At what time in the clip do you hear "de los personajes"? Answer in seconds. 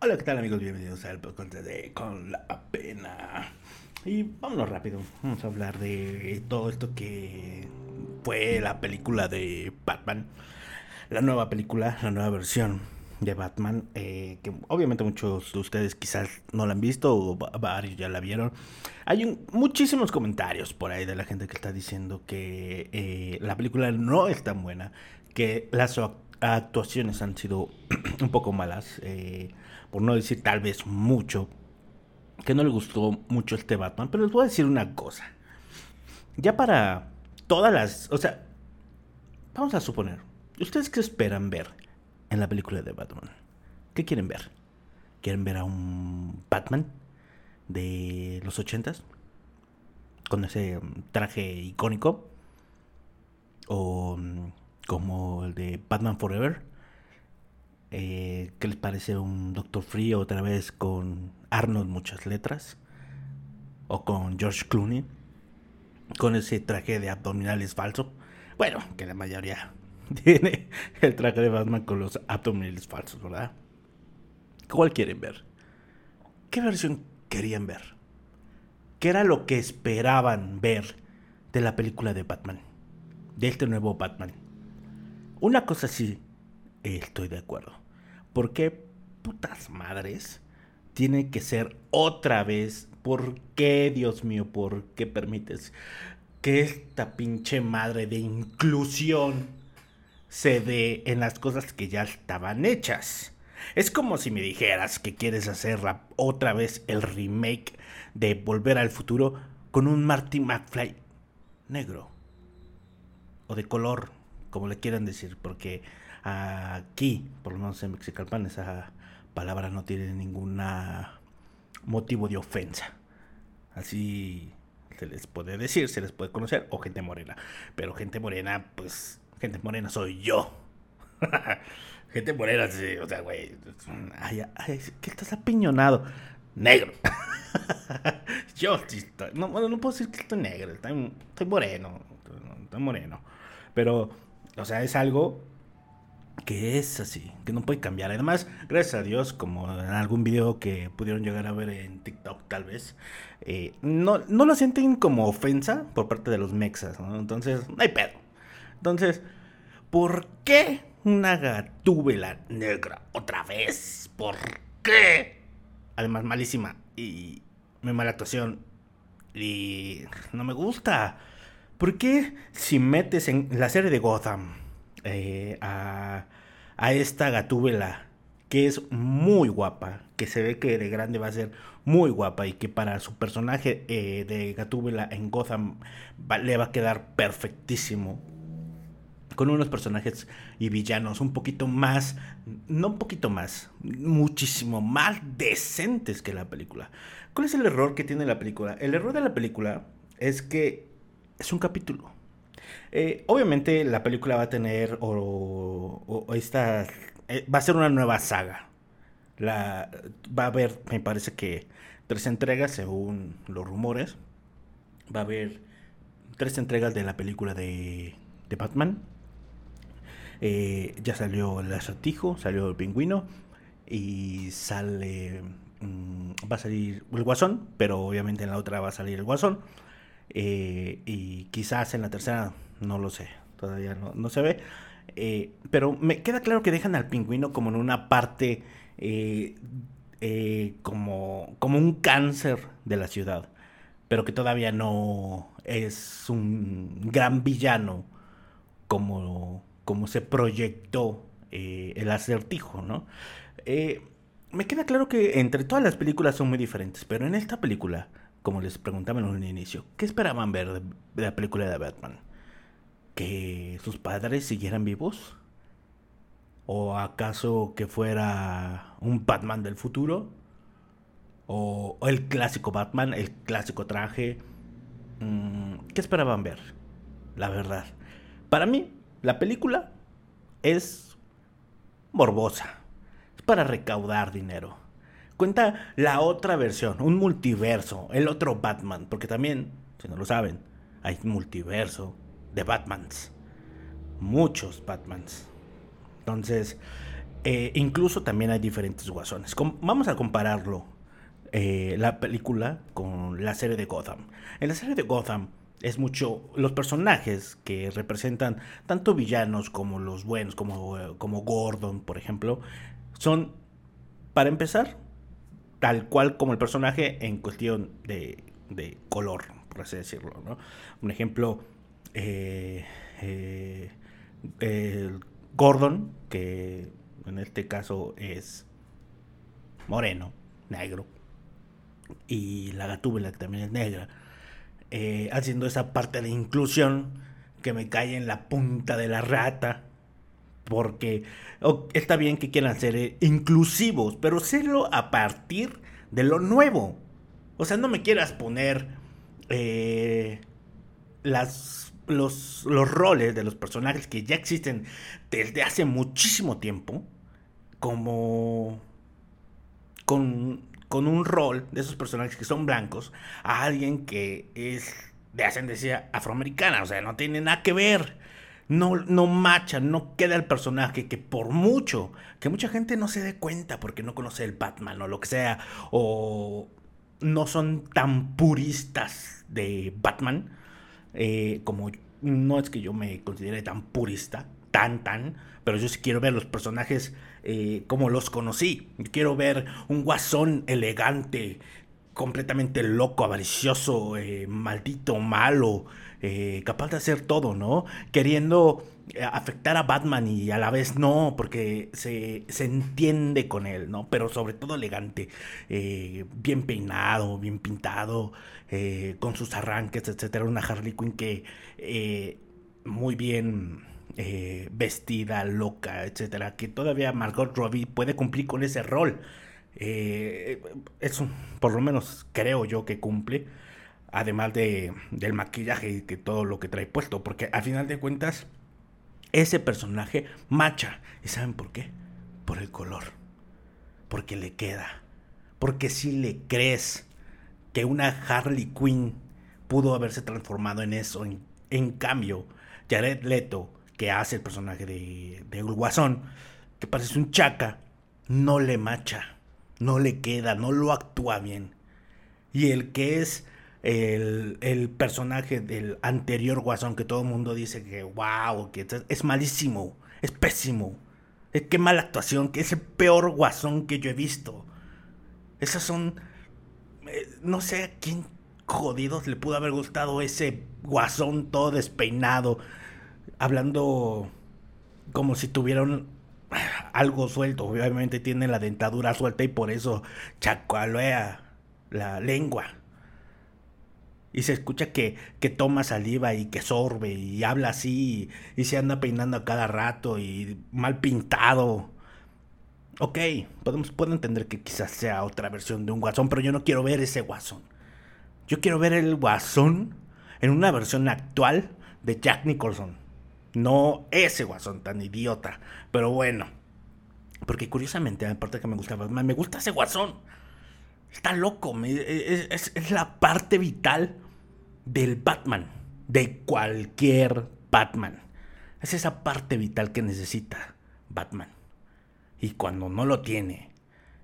353.34-354.06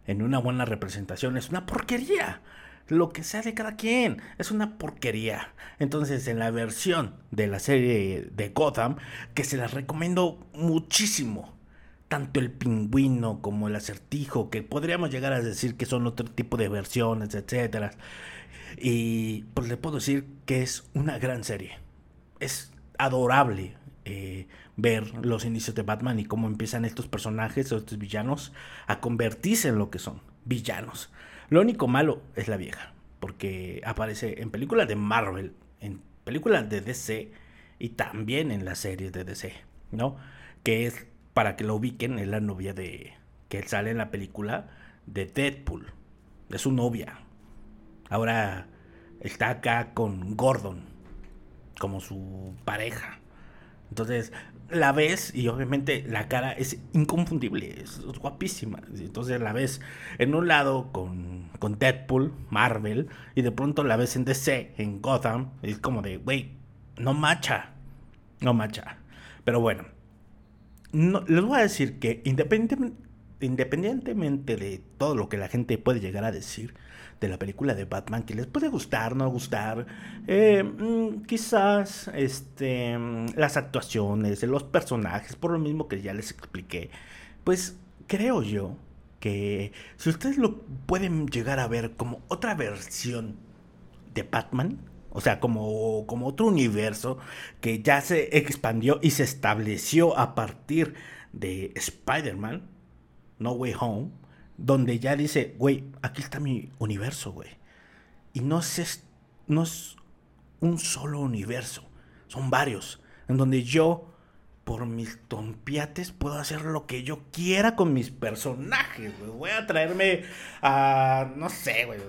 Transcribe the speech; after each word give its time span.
en 0.06 0.22
una 0.22 0.38
buena 0.38 0.64
representación 0.64 1.36
es 1.36 1.48
una 1.48 1.66
porquería 1.66 2.42
lo 2.88 3.10
que 3.10 3.24
sea 3.24 3.42
de 3.42 3.54
cada 3.54 3.76
quien. 3.76 4.20
Es 4.38 4.50
una 4.50 4.78
porquería. 4.78 5.52
Entonces, 5.78 6.26
en 6.28 6.38
la 6.38 6.50
versión 6.50 7.14
de 7.30 7.46
la 7.46 7.58
serie 7.58 8.28
de 8.30 8.48
Gotham, 8.50 8.96
que 9.34 9.44
se 9.44 9.56
las 9.56 9.72
recomiendo 9.72 10.46
muchísimo, 10.52 11.53
tanto 12.08 12.40
el 12.40 12.50
pingüino 12.50 13.40
como 13.40 13.68
el 13.68 13.76
acertijo, 13.76 14.50
que 14.50 14.62
podríamos 14.62 15.10
llegar 15.10 15.32
a 15.32 15.40
decir 15.40 15.76
que 15.76 15.86
son 15.86 16.06
otro 16.06 16.26
tipo 16.30 16.56
de 16.56 16.68
versiones, 16.68 17.34
etcétera. 17.34 17.92
Y 18.78 19.44
pues 19.54 19.68
le 19.68 19.76
puedo 19.76 19.96
decir 19.96 20.26
que 20.46 20.62
es 20.62 20.84
una 20.94 21.18
gran 21.18 21.44
serie. 21.44 21.78
Es 22.40 22.72
adorable 22.98 23.76
eh, 24.04 24.48
ver 24.76 25.24
los 25.24 25.44
inicios 25.44 25.74
de 25.74 25.82
Batman 25.82 26.18
y 26.18 26.24
cómo 26.24 26.46
empiezan 26.46 26.84
estos 26.84 27.06
personajes, 27.08 27.72
estos 27.72 27.98
villanos, 27.98 28.52
a 28.86 29.00
convertirse 29.00 29.68
en 29.68 29.78
lo 29.78 29.90
que 29.90 29.98
son, 29.98 30.20
villanos. 30.44 31.10
Lo 31.48 31.60
único 31.60 31.86
malo 31.86 32.22
es 32.34 32.48
la 32.48 32.56
vieja, 32.56 32.92
porque 33.20 33.80
aparece 33.84 34.42
en 34.42 34.50
películas 34.50 34.88
de 34.88 34.96
Marvel, 34.96 35.54
en 35.80 36.00
películas 36.24 36.68
de 36.68 36.80
DC 36.80 37.30
y 37.78 37.90
también 37.90 38.50
en 38.50 38.64
las 38.64 38.78
series 38.78 39.12
de 39.12 39.24
DC, 39.24 39.52
¿no? 39.92 40.16
Que 40.62 40.86
es, 40.86 41.06
para 41.34 41.56
que 41.56 41.64
lo 41.64 41.74
ubiquen, 41.74 42.18
es 42.18 42.28
la 42.28 42.40
novia 42.40 42.72
de... 42.72 43.14
que 43.48 43.62
sale 43.64 43.90
en 43.90 43.98
la 43.98 44.10
película 44.10 44.68
de 45.06 45.26
Deadpool. 45.26 45.92
Es 46.50 46.62
su 46.62 46.72
novia. 46.72 47.18
Ahora 48.08 48.68
está 49.20 49.50
acá 49.50 49.92
con 49.94 50.36
Gordon, 50.36 50.84
como 51.78 52.00
su 52.00 52.54
pareja. 52.64 53.18
Entonces, 53.90 54.32
la 54.70 54.92
ves 54.92 55.34
y 55.34 55.48
obviamente 55.48 56.04
la 56.08 56.28
cara 56.28 56.52
es 56.52 56.78
inconfundible, 56.92 57.80
es, 57.80 58.00
guapísima. 58.18 58.80
Entonces 58.98 59.40
la 59.40 59.52
ves 59.52 59.80
en 60.18 60.34
un 60.34 60.48
lado 60.48 60.90
con, 60.92 61.50
con, 61.58 61.78
Deadpool, 61.78 62.32
Marvel, 62.50 63.08
y 63.34 63.42
de 63.42 63.52
pronto 63.52 63.84
la 63.84 63.96
ves 63.96 64.16
en 64.16 64.24
DC, 64.24 64.74
en 64.78 65.00
Gotham, 65.00 65.50
es 65.62 65.78
como 65.78 66.02
de, 66.02 66.18
güey, 66.18 66.52
no 66.96 67.14
macha, 67.14 67.70
no 68.40 68.54
macha. 68.54 68.98
Pero 69.44 69.60
bueno, 69.60 69.84
no, 70.94 71.22
les 71.26 71.42
voy 71.42 71.58
a 71.58 71.62
decir 71.62 71.98
que 71.98 72.22
independientemente, 72.24 74.56
de 74.56 74.80
todo 74.96 75.16
lo 75.16 75.28
que 75.28 75.36
la 75.36 75.48
gente 75.48 75.76
puede 75.76 76.00
llegar 76.00 76.24
a 76.24 76.32
decir 76.32 76.74
de 77.20 77.28
la 77.28 77.38
película 77.38 77.74
de 77.74 77.84
Batman, 77.84 78.22
que 78.22 78.34
les 78.34 78.46
puede 78.46 78.68
gustar, 78.68 79.16
no 79.16 79.28
gustar, 79.28 79.86
eh, 80.26 80.62
mm, 80.62 81.24
quizás 81.24 82.10
este, 82.14 82.96
las 83.36 83.56
actuaciones 83.56 84.40
de 84.40 84.46
los 84.46 84.62
personajes, 84.62 85.36
por 85.36 85.50
lo 85.50 85.58
mismo 85.58 85.88
que 85.88 86.00
ya 86.00 86.14
les 86.14 86.30
expliqué, 86.30 86.90
pues 87.44 87.76
creo 88.06 88.42
yo 88.42 88.76
que 89.20 89.72
si 89.96 90.10
ustedes 90.10 90.38
lo 90.38 90.62
pueden 90.86 91.26
llegar 91.28 91.58
a 91.58 91.66
ver 91.66 91.92
como 91.96 92.22
otra 92.28 92.54
versión 92.54 93.36
de 94.14 94.22
Batman, 94.22 94.78
o 95.14 95.20
sea, 95.20 95.38
como, 95.38 96.06
como 96.06 96.26
otro 96.26 96.46
universo 96.46 97.18
que 97.60 97.82
ya 97.82 98.00
se 98.00 98.36
expandió 98.36 98.98
y 99.00 99.12
se 99.12 99.22
estableció 99.22 100.18
a 100.18 100.34
partir 100.34 100.94
de 101.32 101.72
Spider-Man, 101.76 102.68
No 103.38 103.52
Way 103.52 103.74
Home, 103.78 104.10
donde 104.56 104.98
ya 104.98 105.14
dice, 105.14 105.54
güey, 105.56 105.84
aquí 106.02 106.20
está 106.20 106.40
mi 106.40 106.72
universo, 106.78 107.32
güey. 107.32 107.50
Y 108.32 108.40
no 108.40 108.58
es, 108.58 109.04
no 109.46 109.62
es 109.62 109.96
un 110.60 110.78
solo 110.80 111.20
universo, 111.20 111.84
son 112.26 112.50
varios, 112.50 113.00
en 113.28 113.36
donde 113.36 113.62
yo 113.62 114.13
por 114.64 114.86
mis 114.86 115.18
tompiates 115.28 116.10
puedo 116.10 116.38
hacer 116.38 116.62
lo 116.62 116.86
que 116.86 117.02
yo 117.02 117.20
quiera 117.32 117.76
con 117.76 117.92
mis 117.92 118.10
personajes, 118.10 119.12
Voy 119.36 119.50
a 119.50 119.66
traerme 119.66 120.22
a, 120.62 121.30
no 121.36 121.50
sé, 121.50 121.84
güey. 121.84 122.00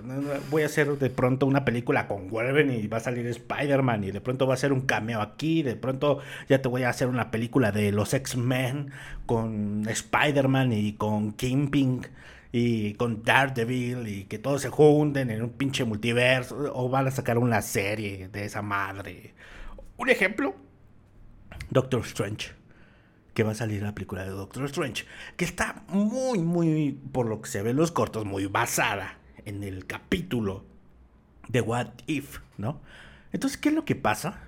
Voy 0.50 0.64
a 0.64 0.68
hacer 0.68 0.98
de 0.98 1.10
pronto 1.10 1.46
una 1.46 1.66
película 1.66 2.08
con 2.08 2.30
Wolverine 2.30 2.78
y 2.78 2.88
va 2.88 2.98
a 2.98 3.02
salir 3.02 3.28
Spider-Man 3.28 4.06
y 4.06 4.12
de 4.12 4.22
pronto 4.22 4.48
va 4.48 4.54
a 4.54 4.58
ser 4.58 4.72
un 4.72 4.82
cameo 4.82 5.22
aquí. 5.22 5.64
De 5.64 5.76
pronto 5.76 6.20
ya 6.48 6.62
te 6.62 6.70
voy 6.70 6.84
a 6.84 6.90
hacer 6.90 7.08
una 7.08 7.30
película 7.30 7.72
de 7.72 7.92
los 7.92 8.14
X-Men 8.14 8.92
con 9.26 9.86
Spider-Man 9.88 10.72
y 10.72 10.94
con 10.94 11.34
Kingpin 11.34 12.08
y 12.52 12.94
con 12.94 13.24
Daredevil 13.24 14.08
y 14.08 14.24
que 14.26 14.40
todos 14.40 14.62
se 14.62 14.70
junten 14.70 15.30
en 15.30 15.44
un 15.44 15.50
pinche 15.50 15.84
multiverso 15.84 16.72
o 16.74 16.88
van 16.90 17.08
a 17.08 17.12
sacar 17.12 17.38
una 17.38 17.62
serie 17.62 18.30
de 18.30 18.46
esa 18.46 18.62
madre. 18.62 19.34
Un 19.98 20.10
ejemplo 20.10 20.56
Doctor 21.70 22.02
Strange. 22.02 22.54
Que 23.34 23.44
va 23.44 23.52
a 23.52 23.56
salir 23.56 23.82
la 23.82 23.94
película 23.94 24.24
de 24.24 24.30
Doctor 24.30 24.66
Strange. 24.66 25.06
Que 25.36 25.46
está 25.46 25.84
muy, 25.90 26.40
muy, 26.40 26.94
por 27.12 27.28
lo 27.28 27.42
que 27.42 27.50
se 27.50 27.62
ve 27.62 27.72
en 27.72 27.78
los 27.78 27.92
cortos, 27.92 28.26
muy 28.26 28.46
basada 28.46 29.18
en 29.46 29.64
el 29.64 29.86
capítulo 29.86 30.66
de 31.48 31.62
What 31.62 31.90
If, 32.08 32.40
¿no? 32.58 32.82
Entonces, 33.32 33.58
¿qué 33.58 33.70
es 33.70 33.76
lo 33.76 33.86
que 33.86 33.96
pasa? 33.96 34.40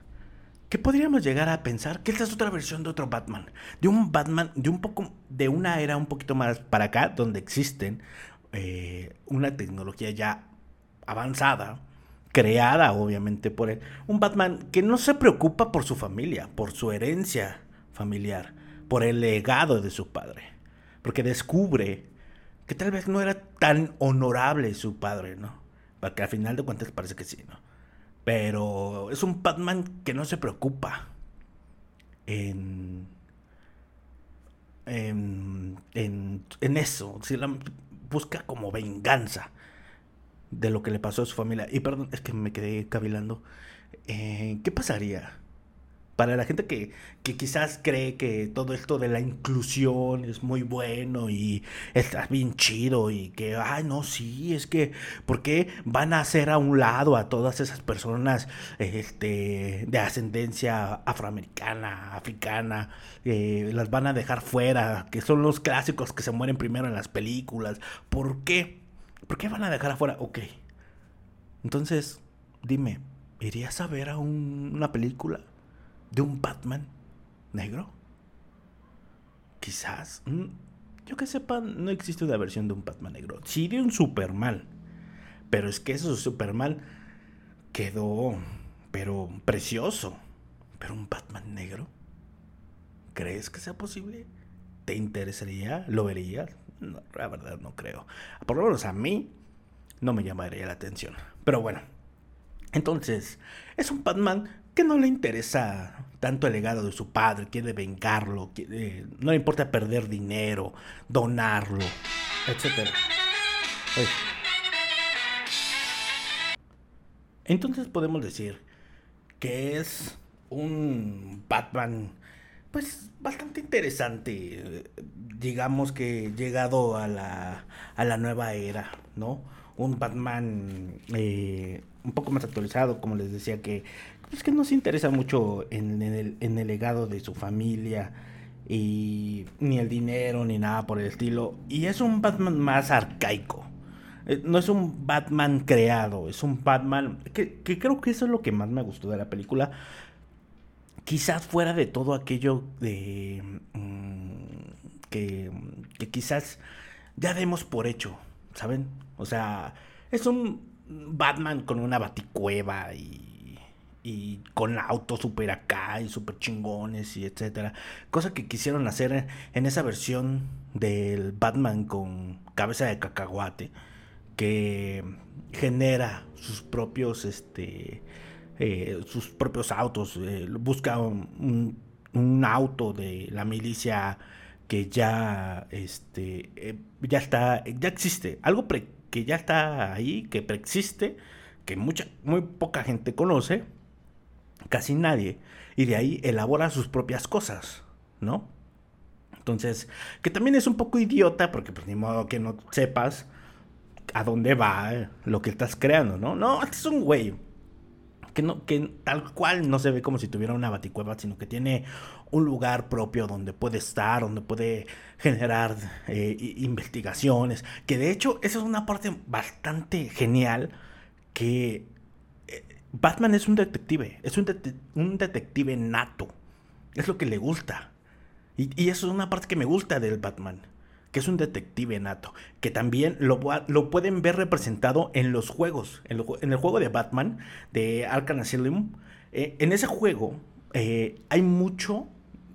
Que 0.70 0.80
podríamos 0.80 1.24
llegar 1.24 1.50
a 1.50 1.64
pensar 1.64 2.04
que 2.04 2.12
esta 2.12 2.24
es 2.24 2.34
otra 2.34 2.50
versión 2.50 2.84
de 2.84 2.90
otro 2.90 3.08
Batman. 3.08 3.52
De 3.82 3.88
un 3.88 4.12
Batman, 4.12 4.52
de 4.56 4.70
un 4.70 4.82
poco, 4.82 5.14
de 5.30 5.50
una 5.50 5.80
era 5.82 5.98
un 5.98 6.08
poquito 6.08 6.36
más 6.36 6.60
para 6.60 6.86
acá, 6.86 7.10
donde 7.10 7.40
existen 7.40 8.02
eh, 8.54 9.16
una 9.26 9.56
tecnología 9.56 10.12
ya 10.12 10.48
avanzada 11.06 11.82
creada 12.32 12.92
obviamente 12.92 13.52
por 13.52 13.70
él. 13.70 13.82
Un 14.08 14.20
Batman 14.20 14.60
que 14.72 14.82
no 14.82 14.98
se 14.98 15.14
preocupa 15.14 15.72
por 15.72 15.84
su 15.84 15.96
familia, 15.96 16.50
por 16.56 16.72
su 16.72 16.92
herencia 16.92 17.62
familiar, 17.94 18.54
por 18.88 19.04
el 19.04 19.22
legado 19.22 19.82
de 19.82 19.90
su 19.90 20.10
padre. 20.10 20.44
Porque 21.02 21.24
descubre 21.24 22.06
que 22.66 22.76
tal 22.76 22.92
vez 22.92 23.08
no 23.08 23.22
era 23.22 23.42
tan 23.60 23.96
honorable 24.00 24.74
su 24.74 24.98
padre, 24.98 25.36
¿no? 25.36 25.62
Porque 26.00 26.24
al 26.24 26.30
final 26.30 26.56
de 26.56 26.64
cuentas 26.64 26.92
parece 26.92 27.16
que 27.16 27.24
sí, 27.24 27.44
¿no? 27.48 27.60
Pero 28.24 29.10
es 29.10 29.24
un 29.24 29.42
Batman 29.42 29.86
que 30.04 30.14
no 30.14 30.26
se 30.26 30.38
preocupa 30.38 31.08
en, 32.26 33.08
en, 34.86 35.80
en, 35.94 36.78
eso. 36.78 37.20
Si 37.24 37.38
la 37.38 37.50
busca 38.10 38.46
como 38.46 38.72
venganza 38.72 39.52
de 40.52 40.70
lo 40.70 40.82
que 40.84 40.92
le 40.92 41.00
pasó 41.00 41.24
a 41.24 41.26
su 41.26 41.36
familia. 41.36 41.68
Y 41.72 41.80
perdón, 41.82 42.10
es 42.12 42.22
que 42.22 42.34
me 42.34 42.52
quedé 42.52 42.88
cavilando. 42.88 43.44
Eh, 44.08 44.60
¿Qué 44.64 44.72
pasaría? 44.72 45.40
Para 46.16 46.36
la 46.36 46.46
gente 46.46 46.66
que, 46.66 46.94
que, 47.22 47.38
quizás 47.38 47.80
cree 47.84 48.16
que 48.16 48.48
todo 48.48 48.74
esto 48.74 48.98
de 48.98 49.08
la 49.08 49.20
inclusión 49.20 50.26
es 50.26 50.42
muy 50.42 50.64
bueno 50.64 51.30
y 51.30 51.64
está 51.94 52.26
bien 52.28 52.56
chido 52.56 53.12
y 53.12 53.30
que, 53.30 53.56
ay, 53.56 53.84
no, 53.84 54.02
sí, 54.02 54.56
es 54.56 54.66
que, 54.66 54.94
¿por 55.28 55.44
qué 55.44 55.68
van 55.86 56.14
a 56.14 56.22
hacer 56.22 56.50
a 56.50 56.58
un 56.58 56.80
lado 56.80 57.18
a 57.18 57.30
todas 57.30 57.60
esas 57.60 57.82
personas 57.82 58.48
este, 58.80 59.86
de 59.88 60.00
ascendencia 60.00 60.96
afroamericana, 61.06 62.16
africana? 62.16 62.90
Eh, 63.24 63.70
las 63.74 63.92
van 63.92 64.08
a 64.08 64.14
dejar 64.14 64.42
fuera, 64.42 65.06
que 65.12 65.22
son 65.22 65.44
los 65.44 65.60
clásicos 65.60 66.14
que 66.14 66.24
se 66.24 66.32
mueren 66.32 66.58
primero 66.58 66.88
en 66.88 66.96
las 66.96 67.10
películas. 67.10 67.80
¿Por 68.10 68.44
qué? 68.44 68.87
¿Por 69.28 69.38
qué 69.38 69.50
van 69.50 69.64
a 69.64 69.70
dejar 69.70 69.92
afuera? 69.92 70.16
Ok. 70.20 70.40
Entonces, 71.64 72.22
dime, 72.64 73.00
¿irías 73.40 73.82
a 73.82 73.88
ver 73.88 74.10
a 74.10 74.18
una 74.18 74.92
película 74.92 75.42
de 76.12 76.22
un 76.22 76.42
Batman 76.42 76.88
negro? 77.54 77.90
Quizás. 79.60 80.22
Mm, 80.26 80.46
yo 81.06 81.18
que 81.18 81.28
sepa, 81.28 81.60
no 81.60 81.92
existe 81.92 82.24
una 82.24 82.38
versión 82.38 82.68
de 82.68 82.74
un 82.74 82.86
Batman 82.86 83.14
negro. 83.14 83.42
Sí 83.44 83.68
de 83.68 83.82
un 83.82 83.92
Superman. 83.92 84.64
Pero 85.50 85.70
es 85.70 85.80
que 85.80 85.94
eso 85.94 86.16
Superman 86.16 86.80
quedó, 87.74 88.36
pero 88.92 89.30
precioso. 89.46 90.18
Pero 90.80 90.94
un 90.94 91.10
Batman 91.10 91.54
negro. 91.54 91.88
¿Crees 93.14 93.50
que 93.50 93.60
sea 93.60 93.78
posible? 93.78 94.26
¿Te 94.86 94.96
interesaría? 94.96 95.86
¿Lo 95.88 96.04
verías? 96.06 96.50
No, 96.80 97.02
la 97.16 97.28
verdad 97.28 97.60
no 97.60 97.76
creo. 97.76 98.06
Por 98.46 98.58
lo 98.58 98.64
menos 98.64 98.86
a 98.86 98.94
mí 98.94 99.32
no 100.02 100.14
me 100.14 100.24
llamaría 100.24 100.66
la 100.66 100.74
atención. 100.74 101.16
Pero 101.44 101.62
bueno. 101.62 101.82
Entonces, 102.74 103.40
es 103.78 103.92
un 103.92 104.04
Batman 104.04 104.50
que 104.76 104.84
no 104.84 104.98
le 104.98 105.08
interesa 105.08 106.06
tanto 106.20 106.48
el 106.48 106.54
legado 106.54 106.84
de 106.84 106.92
su 106.92 107.12
padre, 107.12 107.48
quiere 107.50 107.74
vengarlo, 107.74 108.52
no 109.20 109.32
le 109.32 109.38
importa 109.38 109.72
perder 109.72 110.08
dinero, 110.08 110.74
donarlo, 111.08 111.84
etc. 112.48 112.90
Entonces 117.46 117.88
podemos 117.88 118.22
decir 118.22 118.62
que 119.40 119.78
es 119.78 120.20
un 120.50 121.44
Batman 121.48 122.12
pues 122.78 123.10
bastante 123.20 123.60
interesante, 123.60 124.84
digamos 125.40 125.92
que 125.92 126.32
llegado 126.38 126.96
a 126.96 127.08
la, 127.08 127.66
a 127.96 128.06
la 128.06 128.18
nueva 128.18 128.54
era, 128.54 128.92
¿no? 129.16 129.42
Un 129.78 129.98
Batman 129.98 130.94
eh, 131.12 131.82
un 132.04 132.12
poco 132.12 132.30
más 132.30 132.44
actualizado, 132.44 133.02
como 133.02 133.16
les 133.16 133.32
decía, 133.32 133.64
que, 133.64 133.84
pues 134.30 134.44
que 134.44 134.52
no 134.52 134.64
se 134.64 134.76
interesa 134.76 135.10
mucho 135.10 135.66
en, 135.72 136.04
el, 136.04 136.38
en 136.40 136.60
el 136.60 136.68
legado 136.68 137.08
de 137.08 137.20
su 137.20 137.34
familia 137.34 138.12
y 138.70 139.48
ni 139.60 139.80
el 139.80 139.90
dinero 139.90 140.46
ni 140.46 140.60
nada 140.60 140.86
por 140.86 141.00
el 141.00 141.08
estilo. 141.08 141.56
Y 141.70 141.88
es 141.88 142.00
un 142.00 142.22
Batman 142.22 142.60
más 142.60 142.92
arcaico. 142.92 143.66
Eh, 144.28 144.40
no 144.46 144.60
es 144.60 144.70
un 144.70 145.08
Batman 145.08 145.62
creado, 145.62 146.30
es 146.30 146.44
un 146.44 146.64
Batman 146.64 147.24
que, 147.34 147.56
que 147.62 147.80
creo 147.80 148.00
que 148.02 148.12
eso 148.12 148.26
es 148.26 148.32
lo 148.32 148.44
que 148.44 148.52
más 148.52 148.70
me 148.70 148.84
gustó 148.84 149.10
de 149.10 149.18
la 149.18 149.32
película 149.32 149.72
quizás 151.08 151.48
fuera 151.48 151.74
de 151.74 151.86
todo 151.86 152.14
aquello 152.14 152.66
de 152.82 153.42
mm, 153.72 155.08
que, 155.10 155.50
quizás 156.12 156.60
ya 157.16 157.34
demos 157.34 157.64
por 157.64 157.88
hecho, 157.88 158.18
¿saben? 158.54 158.88
O 159.16 159.26
sea, 159.26 159.74
es 160.12 160.26
un 160.26 160.62
Batman 160.90 161.62
con 161.62 161.80
una 161.80 161.98
baticueva 161.98 162.94
y, 162.94 163.58
y 164.04 164.44
con 164.54 164.78
autos 164.78 165.22
super 165.22 165.50
acá 165.50 166.02
y 166.02 166.10
super 166.10 166.40
chingones 166.40 167.16
y 167.16 167.26
etcétera. 167.26 167.72
Cosa 168.12 168.34
que 168.34 168.48
quisieron 168.48 168.86
hacer 168.86 169.28
en 169.54 169.66
esa 169.66 169.84
versión 169.84 170.50
del 170.74 171.32
Batman 171.32 171.86
con 171.86 172.40
cabeza 172.54 172.86
de 172.86 173.00
cacahuate 173.00 173.72
que 174.36 175.06
genera 175.54 176.26
sus 176.36 176.62
propios 176.64 177.24
este 177.24 178.04
eh, 178.60 179.02
sus 179.06 179.28
propios 179.28 179.72
autos, 179.72 180.18
eh, 180.18 180.48
busca 180.50 180.98
un, 180.98 181.86
auto 182.44 182.94
de 182.94 183.30
la 183.32 183.46
milicia 183.46 184.18
que 184.68 184.90
ya, 184.90 185.68
este, 185.70 186.50
eh, 186.56 186.80
ya 187.02 187.20
está, 187.20 187.64
ya 187.66 187.90
existe, 187.90 188.40
algo 188.42 188.68
que 188.68 189.26
ya 189.26 189.36
está 189.36 189.94
ahí, 189.94 190.24
que 190.24 190.42
preexiste, 190.42 191.18
que 191.66 191.76
mucha, 191.76 192.08
muy 192.24 192.42
poca 192.42 192.84
gente 192.84 193.14
conoce, 193.14 193.66
casi 194.70 194.96
nadie, 194.96 195.38
y 195.76 195.86
de 195.86 195.96
ahí 195.96 196.20
elabora 196.24 196.72
sus 196.72 196.88
propias 196.88 197.28
cosas, 197.28 197.84
¿no? 198.20 198.48
Entonces, 199.38 199.88
que 200.24 200.32
también 200.32 200.56
es 200.56 200.66
un 200.66 200.76
poco 200.76 200.98
idiota, 200.98 201.52
porque 201.52 201.72
pues 201.72 201.86
ni 201.86 201.96
modo 201.96 202.28
que 202.28 202.40
no 202.40 202.58
sepas 202.72 203.28
a 204.14 204.24
dónde 204.24 204.56
va 204.56 205.12
lo 205.26 205.42
que 205.44 205.52
estás 205.52 205.76
creando, 205.76 206.18
¿no? 206.18 206.36
No, 206.36 206.64
este 206.64 206.78
es 206.78 206.86
un 206.86 207.02
güey 207.02 207.36
que, 208.38 208.44
no, 208.44 208.68
que 208.68 208.94
tal 209.04 209.34
cual 209.34 209.68
no 209.68 209.80
se 209.80 209.90
ve 209.90 210.04
como 210.04 210.20
si 210.20 210.28
tuviera 210.28 210.54
una 210.54 210.70
baticueva, 210.70 211.18
sino 211.18 211.40
que 211.40 211.48
tiene 211.48 211.86
un 212.30 212.46
lugar 212.46 212.88
propio 212.88 213.26
donde 213.26 213.52
puede 213.52 213.80
estar, 213.80 214.22
donde 214.22 214.42
puede 214.42 214.86
generar 215.18 215.76
eh, 216.08 216.38
investigaciones, 216.58 217.66
que 217.88 217.98
de 217.98 218.12
hecho 218.12 218.40
esa 218.44 218.60
es 218.60 218.64
una 218.64 218.86
parte 218.86 219.12
bastante 219.26 220.10
genial 220.10 220.70
que 221.34 221.88
eh, 222.48 222.64
Batman 222.92 223.34
es 223.34 223.48
un 223.48 223.56
detective, 223.56 224.20
es 224.22 224.38
un, 224.38 224.46
un 224.94 225.18
detective 225.18 225.76
nato, 225.76 226.28
es 226.94 227.08
lo 227.08 227.18
que 227.18 227.26
le 227.26 227.40
gusta. 227.40 227.90
Y, 228.56 228.70
y 228.80 228.90
eso 228.90 229.08
es 229.08 229.14
una 229.14 229.32
parte 229.32 229.48
que 229.48 229.56
me 229.56 229.66
gusta 229.66 230.00
del 230.00 230.20
Batman 230.20 230.62
que 231.18 231.22
es 231.22 231.28
un 231.28 231.38
detective 231.38 232.00
nato, 232.00 232.36
que 232.60 232.70
también 232.70 233.18
lo, 233.20 233.40
lo 233.66 233.90
pueden 233.90 234.22
ver 234.22 234.36
representado 234.36 235.10
en 235.16 235.32
los 235.32 235.50
juegos, 235.50 236.04
en, 236.06 236.20
el 236.20 236.58
juego 236.58 236.80
de 236.80 236.90
Batman, 236.90 237.40
de 237.74 238.06
Arkham 238.06 238.42
Asylum. 238.42 238.92
Eh, 239.32 239.56
en 239.58 239.74
ese 239.74 239.88
juego 239.88 240.36
eh, 240.74 241.20
hay 241.30 241.42
mucho 241.42 242.08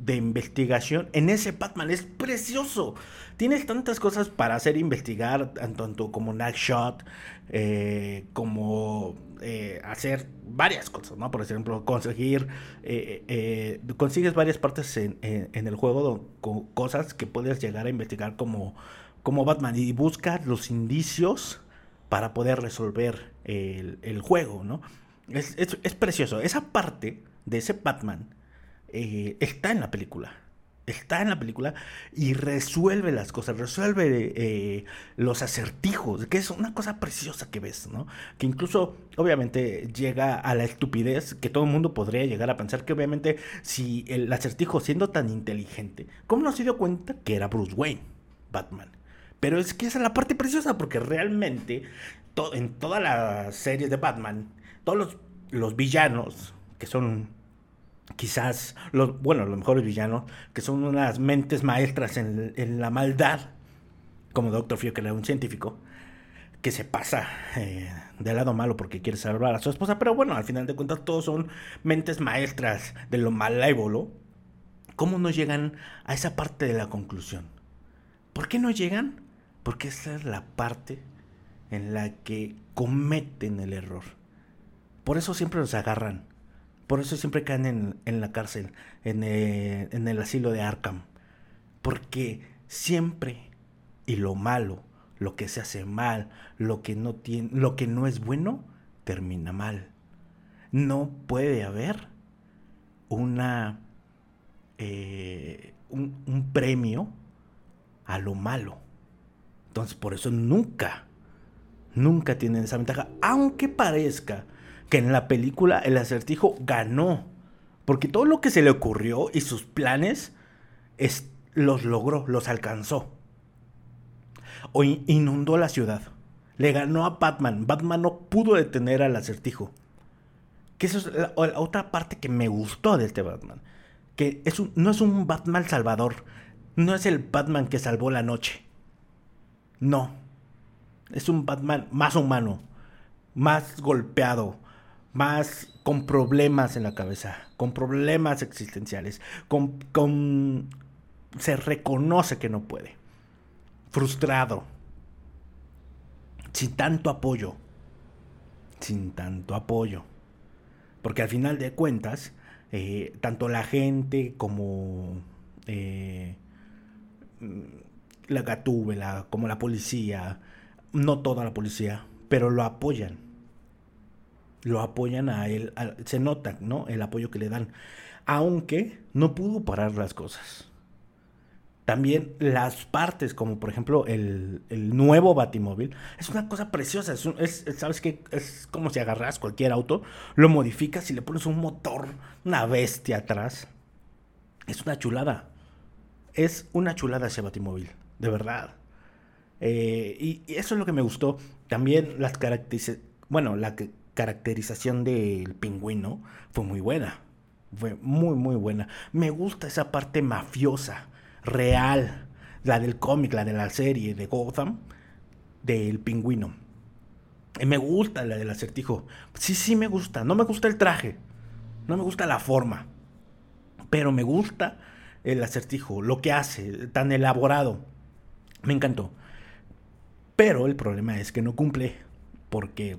de 0.05 0.17
investigación 0.17 1.09
en 1.13 1.31
ese 1.31 1.53
Batman. 1.53 1.91
Es 1.91 2.03
precioso. 2.03 2.95
Tienes 3.37 3.67
tantas 3.67 4.01
cosas 4.01 4.29
para 4.29 4.55
hacer 4.55 4.77
investigar, 4.77 5.55
tanto 5.55 6.13
como 6.13 6.33
Nightshot, 6.33 7.05
eh, 7.49 8.27
como 8.33 9.15
eh, 9.41 9.81
hacer 9.85 10.27
varias 10.47 10.91
cosas, 10.91 11.17
¿no? 11.19 11.31
Por 11.31 11.43
ejemplo, 11.43 11.85
conseguir, 11.85 12.49
eh, 12.83 13.81
consigues 13.97 14.35
varias 14.35 14.59
partes 14.59 14.97
en, 14.97 15.19
el 15.53 15.77
juego 15.77 16.29
con 16.41 16.67
cosas 16.69 17.15
que 17.15 17.27
puedes 17.27 17.61
llegar 17.61 17.87
a 17.87 17.91
investigar 17.91 18.37
como, 18.37 18.75
como 19.23 19.45
Batman 19.45 19.77
y 19.77 19.93
buscas 19.93 20.47
los 20.47 20.71
indicios 20.71 21.61
para 22.09 22.35
poder 22.35 22.61
resolver 22.61 23.33
el, 23.45 24.21
juego, 24.21 24.65
¿no? 24.65 24.83
Es, 25.29 25.57
es 25.57 25.95
precioso. 25.95 26.41
Esa 26.41 26.73
parte 26.73 27.23
de 27.47 27.59
ese 27.59 27.73
Batman 27.73 28.29
eh, 28.93 29.37
está 29.41 29.71
en 29.73 29.81
la 29.81 29.91
película. 29.91 30.37
Está 30.85 31.23
en 31.23 31.31
la 31.31 31.39
película 31.39 31.75
y 32.13 32.35
resuelve 32.35 33.13
las 33.13 33.31
cosas, 33.31 33.57
resuelve 33.57 34.33
eh, 34.35 34.85
los 35.17 35.41
acertijos, 35.43 36.27
que 36.27 36.39
es 36.39 36.51
una 36.51 36.75
cosa 36.75 36.99
preciosa 36.99 37.53
que 37.53 37.61
ves, 37.61 37.87
¿no? 37.87 38.09
Que 38.37 38.47
incluso, 38.47 38.97
obviamente, 39.17 39.89
llega 39.95 40.35
a 40.35 40.55
la 40.57 40.65
estupidez 40.65 41.35
que 41.37 41.51
todo 41.51 41.65
el 41.65 41.71
mundo 41.71 41.95
podría 41.95 42.27
llegar 42.27 42.51
a 42.51 42.57
pensar 42.57 42.85
que, 42.85 42.93
obviamente, 42.93 43.37
si 43.63 44.05
el 44.09 44.33
acertijo 44.33 44.81
siendo 44.81 45.11
tan 45.11 45.31
inteligente, 45.31 46.09
¿cómo 46.27 46.43
no 46.43 46.51
se 46.51 46.65
dio 46.65 46.77
cuenta 46.77 47.15
que 47.23 47.37
era 47.37 47.47
Bruce 47.47 47.75
Wayne, 47.75 48.03
Batman? 48.51 48.91
Pero 49.39 49.61
es 49.61 49.75
que 49.75 49.87
esa 49.87 49.99
es 49.99 50.03
la 50.03 50.15
parte 50.15 50.35
preciosa, 50.35 50.79
porque 50.79 50.99
realmente 50.99 51.85
en 52.55 52.75
todas 52.75 53.01
las 53.01 53.55
series 53.55 53.89
de 53.89 53.97
Batman, 53.97 54.49
todos 54.83 54.99
los, 54.99 55.17
los 55.51 55.77
villanos, 55.77 56.55
que 56.79 56.87
son 56.87 57.29
quizás 58.17 58.77
los, 58.93 59.21
bueno, 59.21 59.45
los 59.47 59.59
mejores 59.59 59.85
villanos, 59.85 60.25
que 60.53 60.61
son 60.61 60.85
unas 60.85 61.19
mentes 61.19 61.63
maestras 61.63 62.17
en, 62.17 62.81
la 62.81 62.91
maldad, 62.91 63.51
como 64.33 64.51
Dr. 64.51 64.79
Fio, 64.79 64.93
que 64.93 65.01
era 65.01 65.13
un 65.13 65.25
científico, 65.25 65.79
que 66.61 66.71
se 66.71 66.85
pasa 66.85 67.27
eh, 67.57 67.93
del 68.19 68.37
lado 68.37 68.55
malo 68.55 68.77
porque 68.77 69.03
quiere 69.03 69.19
salvar 69.19 69.55
a 69.55 69.59
su 69.59 69.71
esposa, 69.71 69.99
pero 69.99 70.15
bueno, 70.15 70.35
al 70.35 70.45
final 70.45 70.67
de 70.67 70.75
cuentas 70.75 71.05
todos 71.05 71.25
son 71.25 71.49
mentes 71.83 72.21
maestras 72.21 72.95
de 73.11 73.19
lo 73.19 73.31
malévolo. 73.31 74.11
¿Cómo 74.95 75.19
no 75.19 75.31
llegan 75.31 75.75
a 76.05 76.15
esa 76.15 76.37
parte 76.37 76.67
de 76.67 76.75
la 76.75 76.89
conclusión? 76.89 77.47
¿Por 78.33 78.47
qué 78.49 78.59
no 78.59 78.71
llegan? 78.71 79.23
Porque 79.63 79.89
esa 79.89 80.15
es 80.15 80.25
la 80.25 80.45
parte 80.55 81.03
en 81.71 81.95
la 81.95 82.11
que 82.11 82.55
cometen 82.75 83.59
el 83.59 83.73
error. 83.73 84.05
Por 85.03 85.19
eso 85.19 85.35
siempre 85.35 85.61
los 85.61 85.75
agarran 85.75 86.27
por 86.93 87.01
eso 87.01 87.17
siempre 87.17 87.43
caen 87.43 87.97
en, 88.05 88.21
la 88.21 88.33
cárcel, 88.33 88.73
eh, 89.03 89.89
en 89.91 90.09
el, 90.09 90.19
asilo 90.21 90.51
de 90.51 90.61
Arkham. 90.61 91.05
Porque 91.81 92.43
siempre, 92.67 93.49
y 94.05 94.17
lo 94.17 94.35
malo, 94.35 94.83
lo 95.19 95.35
que 95.35 95.49
se 95.49 95.63
hace 95.63 95.87
mal, 95.87 96.29
lo 96.59 96.83
que 96.83 96.95
no, 96.95 97.15
tiene, 97.15 97.49
lo 97.51 97.77
que 97.77 97.87
no 97.87 98.07
es 98.07 98.21
bueno, 98.21 98.63
termina 99.05 99.55
mal. 99.55 99.89
No 100.71 101.09
puede 101.27 101.65
haber 101.65 102.09
una, 103.09 103.81
eh, 104.77 105.73
un, 105.89 106.23
un 106.27 106.53
premio 106.53 107.09
a 108.05 108.19
lo 108.19 108.35
malo. 108.35 108.77
Entonces, 109.69 109.95
por 109.95 110.13
eso 110.13 110.31
nunca, 110.31 111.07
nunca 111.95 112.37
tienen 112.37 112.65
esa 112.65 112.77
ventaja. 112.77 113.09
Aunque 113.23 113.71
parezca 113.71 114.45
que 114.93 114.99
en 114.99 115.11
la 115.11 115.27
película 115.27 115.79
el 115.79 115.97
acertijo 115.97 116.55
ganó. 116.61 117.25
Porque 117.87 118.09
todo 118.09 118.27
lo 118.27 118.43
que 118.43 118.51
se 118.51 118.61
le 118.61 118.69
ocurrió 118.69 119.31
y 119.33 119.41
sus 119.41 119.63
planes 119.63 120.35
los 121.55 121.85
logró, 121.85 122.27
los 122.29 122.47
alcanzó. 122.47 123.11
O 124.73 124.85
inundó 124.85 125.57
la 125.57 125.71
ciudad. 125.71 126.03
Le 126.59 126.73
ganó 126.73 127.07
a 127.07 127.17
Batman. 127.19 127.67
Batman 127.67 128.03
no 128.03 128.19
pudo 128.19 128.57
detener 128.57 129.03
al 129.03 129.17
acertijo. 129.17 129.73
Que 130.77 130.89
eso 130.89 130.99
es 130.99 131.07
la, 131.07 131.33
otra 131.37 131.91
parte 131.91 132.19
que 132.19 132.29
me 132.29 132.49
gustó 132.49 132.99
de 132.99 133.07
este 133.07 133.23
Batman. 133.23 133.63
Que 134.15 134.43
es 134.45 134.61
no 134.75 134.91
es 134.91 135.01
un 135.01 135.27
Batman 135.27 135.67
salvador. 135.67 136.17
No 136.77 136.95
es 136.95 137.07
el 137.07 137.19
Batman 137.19 137.69
que 137.69 137.79
salvó 137.79 138.11
la 138.11 138.23
noche. 138.23 138.63
No. 139.81 140.11
Es 141.11 141.31
un 141.31 141.47
Batman 141.47 141.89
más 141.93 142.15
humano. 142.15 142.61
Más 143.35 143.81
golpeado 143.81 144.61
más 145.13 145.69
con 145.83 146.07
problemas 146.07 146.77
en 146.77 146.85
la 146.85 146.95
cabeza, 146.95 147.49
con 147.57 147.73
problemas 147.73 148.43
existenciales, 148.43 149.21
con, 149.49 149.79
con 149.93 150.71
se 151.39 151.57
reconoce 151.57 152.39
que 152.39 152.49
no 152.49 152.63
puede, 152.63 152.97
frustrado, 153.91 154.65
sin 156.53 156.73
tanto 156.73 157.11
apoyo, 157.11 157.57
sin 158.81 159.13
tanto 159.13 159.55
apoyo, 159.55 160.03
porque 161.03 161.23
al 161.23 161.29
final 161.29 161.59
de 161.59 161.73
cuentas, 161.73 162.33
eh, 162.71 163.17
tanto 163.21 163.49
la 163.49 163.65
gente 163.65 164.35
como 164.37 165.21
eh, 165.67 166.37
la 168.29 168.43
gatúbela, 168.43 169.27
como 169.31 169.49
la 169.49 169.59
policía, 169.59 170.41
no 170.93 171.19
toda 171.21 171.45
la 171.45 171.55
policía, 171.55 172.07
pero 172.29 172.51
lo 172.51 172.63
apoyan 172.63 173.32
lo 174.63 174.81
apoyan 174.81 175.29
a 175.29 175.49
él, 175.49 175.73
se 176.05 176.19
nota, 176.19 176.57
¿no? 176.61 176.87
El 176.89 177.03
apoyo 177.03 177.31
que 177.31 177.39
le 177.39 177.49
dan, 177.49 177.73
aunque 178.27 179.01
no 179.13 179.35
pudo 179.35 179.65
parar 179.65 179.95
las 179.95 180.15
cosas. 180.15 180.69
También 181.85 182.37
las 182.39 182.85
partes, 182.85 183.35
como 183.35 183.59
por 183.59 183.69
ejemplo 183.69 184.07
el, 184.07 184.63
nuevo 184.71 185.35
Batimóvil, 185.35 185.95
es 186.19 186.29
una 186.29 186.49
cosa 186.49 186.71
preciosa. 186.71 187.15
Es, 187.39 187.65
¿Sabes 187.77 188.01
qué? 188.01 188.23
Es 188.31 188.69
como 188.71 188.91
si 188.91 189.01
agarras 189.01 189.41
cualquier 189.41 189.73
auto, 189.73 190.03
lo 190.37 190.49
modificas 190.49 191.11
y 191.11 191.15
le 191.15 191.23
pones 191.23 191.45
un 191.45 191.59
motor, 191.59 192.15
una 192.45 192.67
bestia 192.67 193.19
atrás. 193.19 193.67
Es 194.69 194.83
una 194.83 194.99
chulada. 194.99 195.49
Es 196.35 196.69
una 196.73 196.95
chulada 196.95 197.27
ese 197.27 197.41
Batimóvil, 197.41 197.91
de 198.21 198.29
verdad. 198.29 198.77
Eh, 199.61 200.17
y, 200.21 200.43
y, 200.47 200.55
eso 200.55 200.77
es 200.77 200.79
lo 200.79 200.87
que 200.87 200.93
me 200.93 201.03
gustó. 201.03 201.39
También 201.69 202.21
las 202.21 202.39
características. 202.39 203.03
Bueno, 203.29 203.57
la 203.57 203.75
que 203.75 203.91
caracterización 204.15 205.05
del 205.05 205.55
pingüino 205.55 206.23
fue 206.51 206.65
muy 206.65 206.81
buena. 206.81 207.21
Fue 207.77 207.97
muy, 208.03 208.37
muy 208.37 208.57
buena. 208.57 208.89
Me 209.13 209.31
gusta 209.31 209.67
esa 209.67 209.91
parte 209.91 210.21
mafiosa, 210.21 211.09
real, 211.43 212.29
la 212.65 212.79
del 212.79 212.99
cómic, 212.99 213.33
la 213.33 213.45
de 213.45 213.55
la 213.55 213.71
serie 213.71 214.15
de 214.15 214.27
Gotham, 214.27 214.81
del 215.63 215.99
pingüino. 215.99 216.55
Y 217.61 217.67
me 217.67 217.77
gusta 217.77 218.25
la 218.25 218.37
del 218.37 218.51
acertijo. 218.51 219.07
Sí, 219.35 219.55
sí 219.55 219.77
me 219.77 219.87
gusta. 219.87 220.25
No 220.25 220.35
me 220.35 220.45
gusta 220.45 220.69
el 220.69 220.77
traje. 220.77 221.17
No 221.89 221.97
me 221.97 222.03
gusta 222.03 222.27
la 222.27 222.39
forma. 222.39 222.87
Pero 223.91 224.13
me 224.13 224.23
gusta 224.23 224.79
el 225.25 225.43
acertijo, 225.43 226.03
lo 226.03 226.21
que 226.21 226.33
hace, 226.33 226.89
tan 226.89 227.13
elaborado. 227.13 227.85
Me 228.63 228.73
encantó. 228.73 229.13
Pero 230.37 230.67
el 230.67 230.77
problema 230.77 231.21
es 231.21 231.33
que 231.33 231.43
no 231.43 231.55
cumple. 231.55 231.97
Porque 232.49 232.99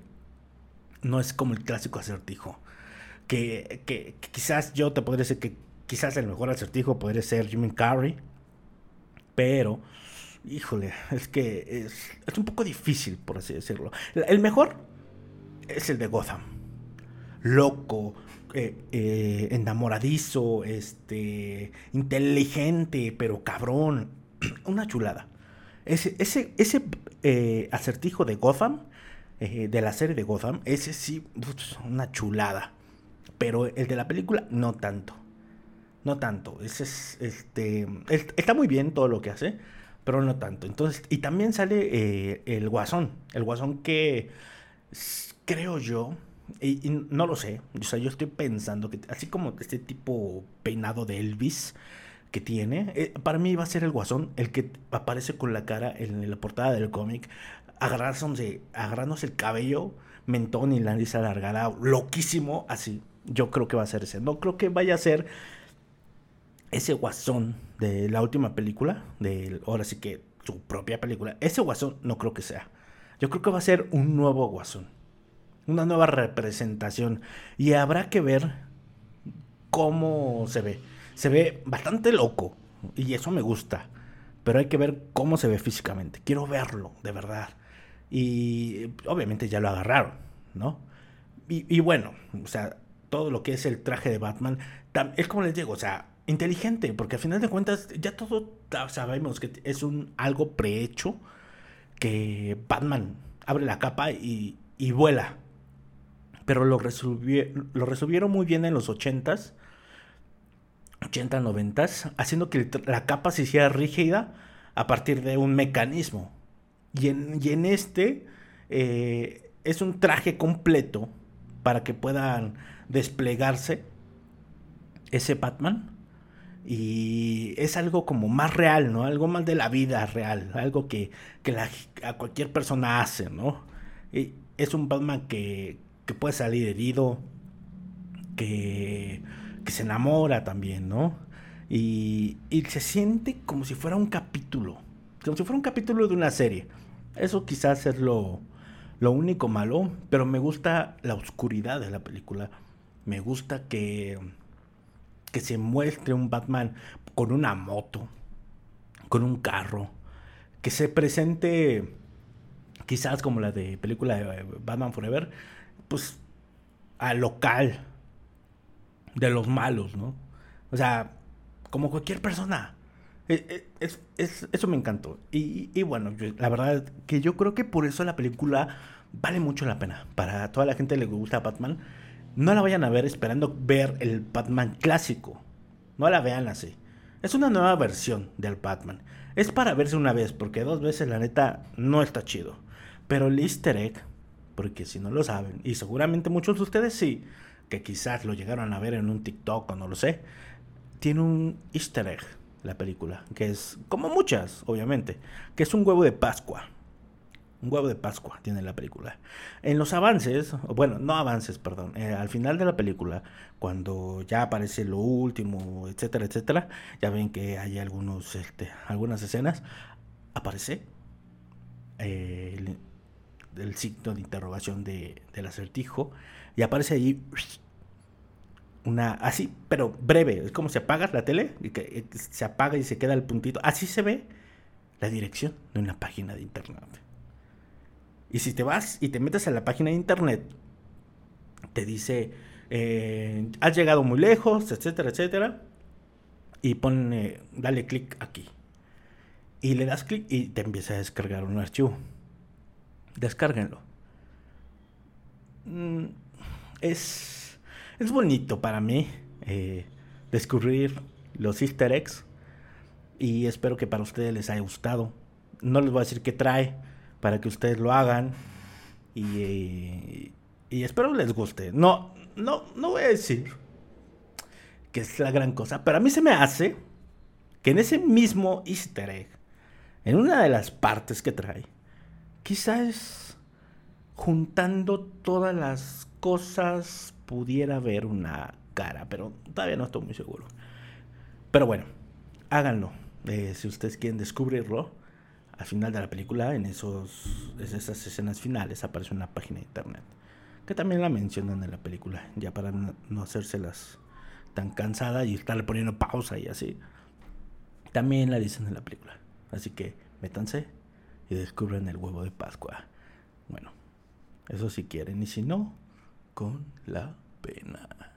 no 1.03 1.19
es 1.19 1.33
como 1.33 1.53
el 1.53 1.63
clásico 1.63 1.99
acertijo. 1.99 2.59
Que, 3.27 4.15
quizás 4.31 4.73
yo 4.73 4.93
te 4.93 5.01
podría 5.01 5.19
decir 5.19 5.39
que 5.39 5.55
quizás 5.87 6.17
el 6.17 6.27
mejor 6.27 6.49
acertijo 6.49 6.99
podría 6.99 7.21
ser 7.21 7.47
Jimmy 7.47 7.71
Carrey. 7.71 8.17
Pero, 9.35 9.79
híjole, 10.45 10.93
es 11.11 11.27
que 11.27 11.85
es, 11.85 12.37
un 12.37 12.45
poco 12.45 12.63
difícil, 12.63 13.17
por 13.17 13.37
así 13.37 13.53
decirlo. 13.53 13.91
El 14.15 14.39
mejor 14.39 14.75
es 15.67 15.89
el 15.89 15.97
de 15.97 16.07
Gotham. 16.07 16.41
Loco, 17.41 18.13
eh, 18.53 18.75
eh, 18.91 19.47
enamoradizo, 19.51 20.63
este, 20.63 21.71
inteligente, 21.93 23.13
pero 23.17 23.43
cabrón. 23.43 24.09
Una 24.65 24.87
chulada. 24.87 25.27
Ese, 25.85 26.15
ese, 26.19 26.53
ese 26.57 26.83
eh, 27.23 27.67
acertijo 27.71 28.23
de 28.23 28.35
Gotham 28.35 28.81
eh, 29.43 29.67
de 29.67 29.81
la 29.81 29.91
serie 29.91 30.15
de 30.15 30.23
Gotham, 30.23 30.61
ese 30.63 30.93
sí, 30.93 31.27
una 31.83 32.13
chulada. 32.13 32.71
pero 33.37 33.65
el 33.67 33.87
de 33.87 33.95
la 33.97 34.07
película 34.07 34.47
no 34.49 34.73
tanto. 34.73 35.15
No 36.05 36.17
tanto. 36.17 36.59
es, 36.61 37.17
este, 37.19 37.87
está 38.09 38.53
muy 38.53 38.67
bien 38.67 38.93
todo 38.93 39.09
lo 39.09 39.21
que 39.21 39.31
hace, 39.31 39.57
pero 40.05 40.21
no 40.21 40.37
tanto. 40.37 40.65
Entonces, 40.65 41.03
y 41.09 41.17
también 41.17 41.51
sale 41.51 41.89
eh, 41.91 42.41
el 42.45 42.69
Guasón. 42.69 43.11
El 43.33 43.43
Guasón 43.43 43.79
que 43.79 44.29
creo 45.43 45.77
yo, 45.77 46.15
y, 46.61 46.89
no 47.09 47.27
lo 47.27 47.35
sé, 47.35 47.59
o 47.77 47.83
sea, 47.83 47.99
yo 47.99 48.07
estoy 48.09 48.27
pensando 48.27 48.89
que 48.89 49.01
así 49.09 49.27
como 49.27 49.55
este 49.59 49.77
tipo 49.77 50.45
peinado 50.63 51.05
de 51.05 51.19
Elvis 51.19 51.75
que 52.31 52.39
tiene, 52.41 52.93
eh, 52.95 53.13
para 53.21 53.39
mí 53.39 53.55
va 53.57 53.63
a 53.63 53.67
ser 53.67 53.83
el 53.83 53.91
Guasón 53.91 54.31
el 54.37 54.51
que 54.51 54.71
aparece 54.91 55.35
con 55.37 55.51
la 55.51 55.65
cara 55.65 55.93
en 55.95 56.29
la 56.29 56.37
portada 56.37 56.71
del 56.71 56.91
cómic, 56.91 57.29
agarrándose, 57.79 58.61
agarrándose 58.73 59.25
el 59.25 59.35
cabello, 59.35 59.93
mentón 60.25 60.73
y 60.73 60.79
la 60.79 60.91
nariz 60.91 61.15
alargada, 61.15 61.71
loquísimo, 61.81 62.65
así. 62.69 63.01
Yo 63.25 63.51
creo 63.51 63.67
que 63.67 63.77
va 63.77 63.83
a 63.83 63.87
ser 63.87 64.03
ese. 64.03 64.19
No 64.19 64.39
creo 64.39 64.57
que 64.57 64.69
vaya 64.69 64.95
a 64.95 64.97
ser 64.97 65.27
ese 66.71 66.93
guasón 66.93 67.55
de 67.79 68.09
la 68.09 68.21
última 68.21 68.55
película, 68.55 69.03
de 69.19 69.61
ahora 69.65 69.83
sí 69.83 69.97
que 69.97 70.21
su 70.43 70.59
propia 70.61 70.99
película, 70.99 71.37
ese 71.39 71.61
guasón 71.61 71.97
no 72.01 72.17
creo 72.17 72.33
que 72.33 72.41
sea. 72.41 72.69
Yo 73.19 73.29
creo 73.29 73.41
que 73.41 73.51
va 73.51 73.59
a 73.59 73.61
ser 73.61 73.87
un 73.91 74.17
nuevo 74.17 74.47
guasón, 74.47 74.87
una 75.67 75.85
nueva 75.85 76.05
representación 76.07 77.21
y 77.57 77.73
habrá 77.73 78.09
que 78.09 78.21
ver 78.21 78.53
cómo 79.69 80.45
se 80.47 80.61
ve. 80.61 80.79
Se 81.15 81.29
ve 81.29 81.61
bastante 81.65 82.11
loco 82.11 82.57
y 82.95 83.13
eso 83.13 83.31
me 83.31 83.41
gusta, 83.41 83.87
pero 84.43 84.59
hay 84.59 84.65
que 84.65 84.77
ver 84.77 85.05
cómo 85.13 85.37
se 85.37 85.47
ve 85.47 85.59
físicamente. 85.59 86.21
Quiero 86.23 86.47
verlo, 86.47 86.91
de 87.03 87.11
verdad. 87.11 87.49
Y 88.09 88.91
obviamente 89.05 89.49
ya 89.49 89.59
lo 89.59 89.69
agarraron, 89.69 90.13
¿no? 90.53 90.79
Y, 91.49 91.81
bueno, 91.81 92.13
o 92.43 92.47
sea, 92.47 92.77
todo 93.09 93.29
lo 93.29 93.43
que 93.43 93.53
es 93.53 93.67
el 93.67 93.83
traje 93.83 94.09
de 94.09 94.17
Batman, 94.17 94.57
es 95.17 95.27
como 95.27 95.43
les 95.43 95.53
digo, 95.53 95.73
o 95.73 95.75
sea, 95.75 96.07
inteligente, 96.25 96.93
porque 96.93 97.17
al 97.17 97.21
final 97.21 97.41
de 97.41 97.49
cuentas 97.49 97.89
ya 97.99 98.15
todos 98.15 98.45
sabemos 98.87 99.39
que 99.39 99.61
es 99.63 99.83
un 99.83 100.13
algo 100.17 100.53
prehecho 100.53 101.17
que 101.99 102.57
Batman 102.67 103.17
abre 103.45 103.65
la 103.65 103.77
capa 103.77 104.11
y, 104.11 104.57
y 104.77 104.91
vuela. 104.91 105.35
Pero 106.45 106.65
lo, 106.65 106.79
lo 106.79 107.85
resolvieron 107.85 108.31
muy 108.31 108.45
bien 108.45 108.65
en 108.65 108.73
los 108.73 108.89
80s, 108.89 109.53
80, 111.05 111.39
90 111.39 111.85
haciendo 112.17 112.49
que 112.49 112.69
la 112.85 113.05
capa 113.05 113.31
se 113.31 113.43
hiciera 113.43 113.69
rígida 113.69 114.33
a 114.75 114.87
partir 114.87 115.21
de 115.21 115.37
un 115.37 115.55
mecanismo. 115.55 116.31
Y 116.99 117.07
en, 117.07 117.39
y 117.41 117.49
en 117.49 117.65
este 117.65 118.25
eh, 118.69 119.51
es 119.63 119.81
un 119.81 119.99
traje 119.99 120.37
completo 120.37 121.09
para 121.63 121.83
que 121.83 121.93
puedan 121.93 122.55
desplegarse 122.89 123.83
ese 125.11 125.35
Batman 125.35 125.89
y 126.65 127.55
es 127.57 127.75
algo 127.77 128.05
como 128.05 128.27
más 128.29 128.53
real, 128.53 128.91
¿no? 128.93 129.03
Algo 129.03 129.27
más 129.27 129.45
de 129.45 129.55
la 129.55 129.69
vida 129.69 130.05
real, 130.05 130.51
algo 130.53 130.87
que, 130.87 131.11
la, 131.45 131.69
a 132.03 132.13
cualquier 132.13 132.51
persona 132.51 133.01
hace, 133.01 133.29
¿no? 133.29 133.63
Y 134.11 134.33
es 134.57 134.73
un 134.73 134.87
Batman 134.87 135.27
que, 135.27 135.77
que 136.05 136.13
puede 136.13 136.33
salir 136.33 136.67
herido, 136.67 137.19
que, 138.35 139.21
que 139.65 139.71
se 139.71 139.83
enamora 139.83 140.43
también, 140.43 140.87
¿no? 140.87 141.17
Y, 141.69 142.37
y 142.49 142.61
se 142.63 142.79
siente 142.79 143.37
como 143.45 143.65
si 143.65 143.73
fuera 143.75 143.95
un 143.97 144.07
capítulo, 144.07 144.79
como 145.23 145.35
si 145.35 145.43
fuera 145.43 145.57
un 145.57 145.63
capítulo 145.63 146.07
de 146.07 146.15
una 146.15 146.31
serie. 146.31 146.67
Eso 147.15 147.45
quizás 147.45 147.85
es 147.85 147.99
lo, 147.99 148.41
lo 148.99 149.11
único 149.11 149.47
malo, 149.47 149.91
pero 150.09 150.25
me 150.25 150.39
gusta 150.39 150.97
la 151.01 151.15
oscuridad 151.15 151.79
de 151.79 151.91
la 151.91 151.99
película. 151.99 152.49
Me 153.05 153.19
gusta 153.19 153.67
que 153.67 154.19
que 155.33 155.41
se 155.41 155.57
muestre 155.57 156.13
un 156.13 156.29
Batman 156.29 156.75
con 157.15 157.31
una 157.31 157.55
moto, 157.55 158.07
con 159.09 159.23
un 159.23 159.37
carro, 159.37 159.89
que 160.61 160.69
se 160.69 160.87
presente 160.89 161.95
quizás 162.85 163.23
como 163.23 163.39
la 163.39 163.51
de 163.51 163.79
película 163.79 164.15
de 164.15 164.45
Batman 164.63 164.93
Forever, 164.93 165.31
pues 165.87 166.19
al 166.99 167.17
local 167.17 167.83
de 169.15 169.31
los 169.31 169.47
malos, 169.47 169.97
¿no? 169.97 170.13
O 170.71 170.77
sea, 170.77 171.13
como 171.71 171.89
cualquier 171.89 172.21
persona. 172.21 172.72
E, 173.29 173.67
e, 173.79 173.87
es, 174.17 174.47
eso 174.51 174.67
me 174.67 174.77
encantó. 174.77 175.19
Y, 175.31 175.69
y, 175.73 175.83
bueno, 175.83 176.13
la 176.37 176.49
verdad 176.49 176.85
que 177.07 177.21
yo 177.21 177.37
creo 177.37 177.53
que 177.53 177.63
por 177.63 177.85
eso 177.85 178.03
la 178.03 178.15
película 178.15 178.77
vale 179.13 179.39
mucho 179.39 179.65
la 179.65 179.79
pena. 179.79 180.07
Para 180.15 180.51
toda 180.51 180.65
la 180.65 180.75
gente 180.75 180.95
que 180.95 180.99
le 180.99 181.05
gusta 181.05 181.39
Batman 181.39 181.79
no 182.35 182.53
la 182.53 182.61
vayan 182.61 182.83
a 182.83 182.89
ver 182.89 183.05
esperando 183.05 183.55
ver 183.59 183.97
el 183.99 184.21
Batman 184.21 184.77
clásico. 184.81 185.41
No 185.97 186.09
la 186.09 186.21
vean 186.21 186.47
así. 186.47 186.75
Es 187.21 187.35
una 187.35 187.49
nueva 187.49 187.75
versión 187.75 188.31
del 188.37 188.55
Batman. 188.55 189.01
Es 189.35 189.51
para 189.51 189.73
verse 189.73 189.95
una 189.95 190.13
vez, 190.13 190.33
porque 190.33 190.63
dos 190.63 190.81
veces 190.81 191.07
la 191.07 191.19
neta 191.19 191.63
no 191.77 192.03
está 192.03 192.23
chido. 192.25 192.57
Pero 193.07 193.27
el 193.27 193.39
easter 193.39 193.77
egg, 193.77 193.93
porque 194.55 194.85
si 194.85 194.99
no 194.99 195.11
lo 195.11 195.23
saben, 195.23 195.61
y 195.63 195.75
seguramente 195.75 196.29
muchos 196.29 196.57
de 196.57 196.63
ustedes 196.63 196.93
sí, 196.93 197.23
que 197.69 197.81
quizás 197.81 198.25
lo 198.25 198.33
llegaron 198.33 198.73
a 198.73 198.79
ver 198.79 198.93
en 198.93 199.09
un 199.09 199.23
TikTok 199.23 199.71
o 199.71 199.75
no 199.75 199.87
lo 199.87 199.95
sé, 199.95 200.21
tiene 200.99 201.21
un 201.21 201.57
easter 201.73 202.07
egg 202.07 202.21
la 202.63 202.77
película, 202.77 203.25
que 203.35 203.49
es 203.49 203.77
como 203.89 204.09
muchas, 204.09 204.63
obviamente, 204.65 205.17
que 205.55 205.63
es 205.63 205.73
un 205.73 205.85
huevo 205.85 206.03
de 206.03 206.11
Pascua. 206.11 206.69
Un 207.61 207.71
huevo 207.71 207.87
de 207.87 207.95
Pascua 207.95 208.39
tiene 208.41 208.61
la 208.61 208.75
película. 208.75 209.19
En 209.61 209.77
los 209.77 209.93
avances, 209.93 210.53
bueno, 210.67 210.99
no 210.99 211.15
avances, 211.15 211.59
perdón, 211.59 211.93
eh, 211.95 212.13
al 212.13 212.27
final 212.29 212.57
de 212.57 212.65
la 212.65 212.75
película, 212.75 213.23
cuando 213.59 214.21
ya 214.23 214.41
aparece 214.41 214.83
lo 214.83 214.97
último, 214.97 215.87
etcétera, 215.87 216.25
etcétera, 216.25 216.67
ya 217.01 217.09
ven 217.09 217.29
que 217.29 217.57
hay 217.59 217.79
algunos, 217.79 218.35
este, 218.35 218.69
algunas 218.87 219.21
escenas, 219.21 219.63
aparece 220.33 220.83
eh, 221.99 222.75
el, 223.55 223.75
signo 223.75 224.13
de 224.13 224.21
interrogación 224.21 224.83
de, 224.83 225.21
del 225.33 225.45
acertijo 225.45 226.11
y 226.55 226.63
aparece 226.63 226.95
ahí 226.95 227.21
una 228.85 229.11
así, 229.13 229.53
pero 229.69 229.89
breve, 229.89 230.43
es 230.45 230.51
como 230.51 230.69
si 230.69 230.77
apagas 230.77 231.13
la 231.13 231.25
tele 231.25 231.53
y 231.61 231.69
que 231.69 231.81
eh, 231.81 232.05
se 232.13 232.45
apaga 232.45 232.77
y 232.77 232.83
se 232.83 232.97
queda 232.97 233.13
el 233.13 233.23
puntito, 233.23 233.59
así 233.63 233.87
se 233.87 234.01
ve 234.01 234.23
la 234.99 235.09
dirección 235.09 235.53
de 235.73 235.79
una 235.79 235.99
página 235.99 236.35
de 236.35 236.41
internet. 236.41 236.83
Y 238.31 238.39
si 238.39 238.53
te 238.53 238.63
vas 238.63 238.97
y 238.99 239.09
te 239.09 239.19
metes 239.19 239.47
a 239.47 239.51
la 239.51 239.63
página 239.63 239.89
de 239.91 239.95
internet, 239.95 240.43
te 241.73 241.85
dice, 241.85 242.31
eh, 242.69 243.51
has 243.59 243.75
llegado 243.75 244.03
muy 244.03 244.19
lejos, 244.19 244.71
etcétera, 244.71 245.09
etcétera. 245.09 245.61
Y 246.61 246.75
pone, 246.75 247.41
dale 247.51 247.85
clic 247.85 248.17
aquí. 248.19 248.49
Y 249.61 249.75
le 249.75 249.85
das 249.85 250.03
clic 250.03 250.25
y 250.29 250.47
te 250.47 250.61
empieza 250.61 250.95
a 250.95 250.97
descargar 250.97 251.43
un 251.43 251.59
archivo. 251.59 251.95
Descárguenlo. 253.15 253.79
Mm, 255.65 256.05
es, 256.81 257.42
es 257.99 258.11
bonito 258.11 258.61
para 258.61 258.81
mí 258.81 259.07
eh, 259.41 259.85
descubrir 260.31 260.99
los 261.35 261.61
easter 261.61 261.91
eggs. 261.91 262.25
Y 263.19 263.45
espero 263.45 263.77
que 263.77 263.87
para 263.87 264.03
ustedes 264.03 264.33
les 264.33 264.49
haya 264.49 264.61
gustado. 264.61 265.13
No 265.61 265.81
les 265.81 265.91
voy 265.91 265.99
a 265.99 266.03
decir 266.03 266.21
qué 266.21 266.31
trae 266.31 266.75
para 267.21 267.39
que 267.39 267.47
ustedes 267.47 267.79
lo 267.79 267.91
hagan. 267.91 268.33
Y, 269.15 270.31
y 270.69 270.83
espero 270.83 271.13
les 271.13 271.33
guste. 271.33 271.71
No, 271.71 272.13
no, 272.35 272.63
no 272.75 272.89
voy 272.89 273.03
a 273.03 273.07
decir 273.07 273.53
que 274.91 275.01
es 275.01 275.19
la 275.19 275.31
gran 275.31 275.53
cosa, 275.53 275.83
pero 275.83 275.97
a 275.97 275.99
mí 275.99 276.09
se 276.09 276.21
me 276.21 276.31
hace 276.31 276.75
que 277.61 277.71
en 277.71 277.79
ese 277.79 277.97
mismo 277.97 278.61
easter 278.65 279.09
egg, 279.09 279.27
en 280.05 280.17
una 280.17 280.43
de 280.43 280.49
las 280.49 280.69
partes 280.69 281.21
que 281.21 281.31
trae, 281.31 281.65
quizás 282.43 283.37
juntando 284.15 284.99
todas 284.99 285.55
las 285.55 286.07
cosas 286.19 287.12
pudiera 287.25 287.77
haber 287.77 288.05
una 288.05 288.53
cara, 288.73 289.07
pero 289.09 289.33
todavía 289.53 289.75
no 289.75 289.85
estoy 289.85 290.01
muy 290.01 290.13
seguro. 290.13 290.45
Pero 291.51 291.65
bueno, 291.65 291.85
háganlo. 292.49 292.91
Eh, 293.25 293.53
si 293.55 293.67
ustedes 293.67 293.97
quieren 293.97 294.17
descubrirlo, 294.17 294.91
al 295.57 295.65
final 295.65 295.91
de 295.91 296.01
la 296.01 296.09
película, 296.09 296.55
en, 296.55 296.65
esos, 296.65 297.53
esas 297.59 298.05
escenas 298.07 298.41
finales, 298.41 298.83
aparece 298.83 299.13
una 299.13 299.27
página 299.27 299.59
de 299.59 299.65
internet. 299.65 300.03
Que 300.65 300.75
también 300.75 301.01
la 301.01 301.09
mencionan 301.09 301.63
en 301.63 301.71
la 301.71 301.77
película, 301.77 302.29
ya 302.35 302.53
para 302.53 302.71
no 302.71 303.21
hacérselas 303.21 303.99
tan 304.53 304.71
cansada 304.71 305.25
y 305.25 305.35
estarle 305.35 305.63
poniendo 305.63 305.97
pausa 305.97 306.37
y 306.37 306.47
así. 306.47 306.79
También 307.91 308.31
la 308.31 308.39
dicen 308.39 308.67
en 308.67 308.73
la 308.73 308.81
película. 308.81 309.17
Así 309.51 309.69
que 309.69 309.95
métanse 310.21 310.67
y 311.29 311.35
descubren 311.35 311.87
el 311.87 311.97
huevo 311.97 312.23
de 312.23 312.31
Pascua. 312.31 312.85
Bueno, 313.49 313.71
eso 314.49 314.69
si 314.69 314.85
quieren 314.85 315.21
y 315.21 315.27
si 315.27 315.41
no, 315.41 315.75
con 316.33 316.65
la 316.85 317.15
pena. 317.41 318.12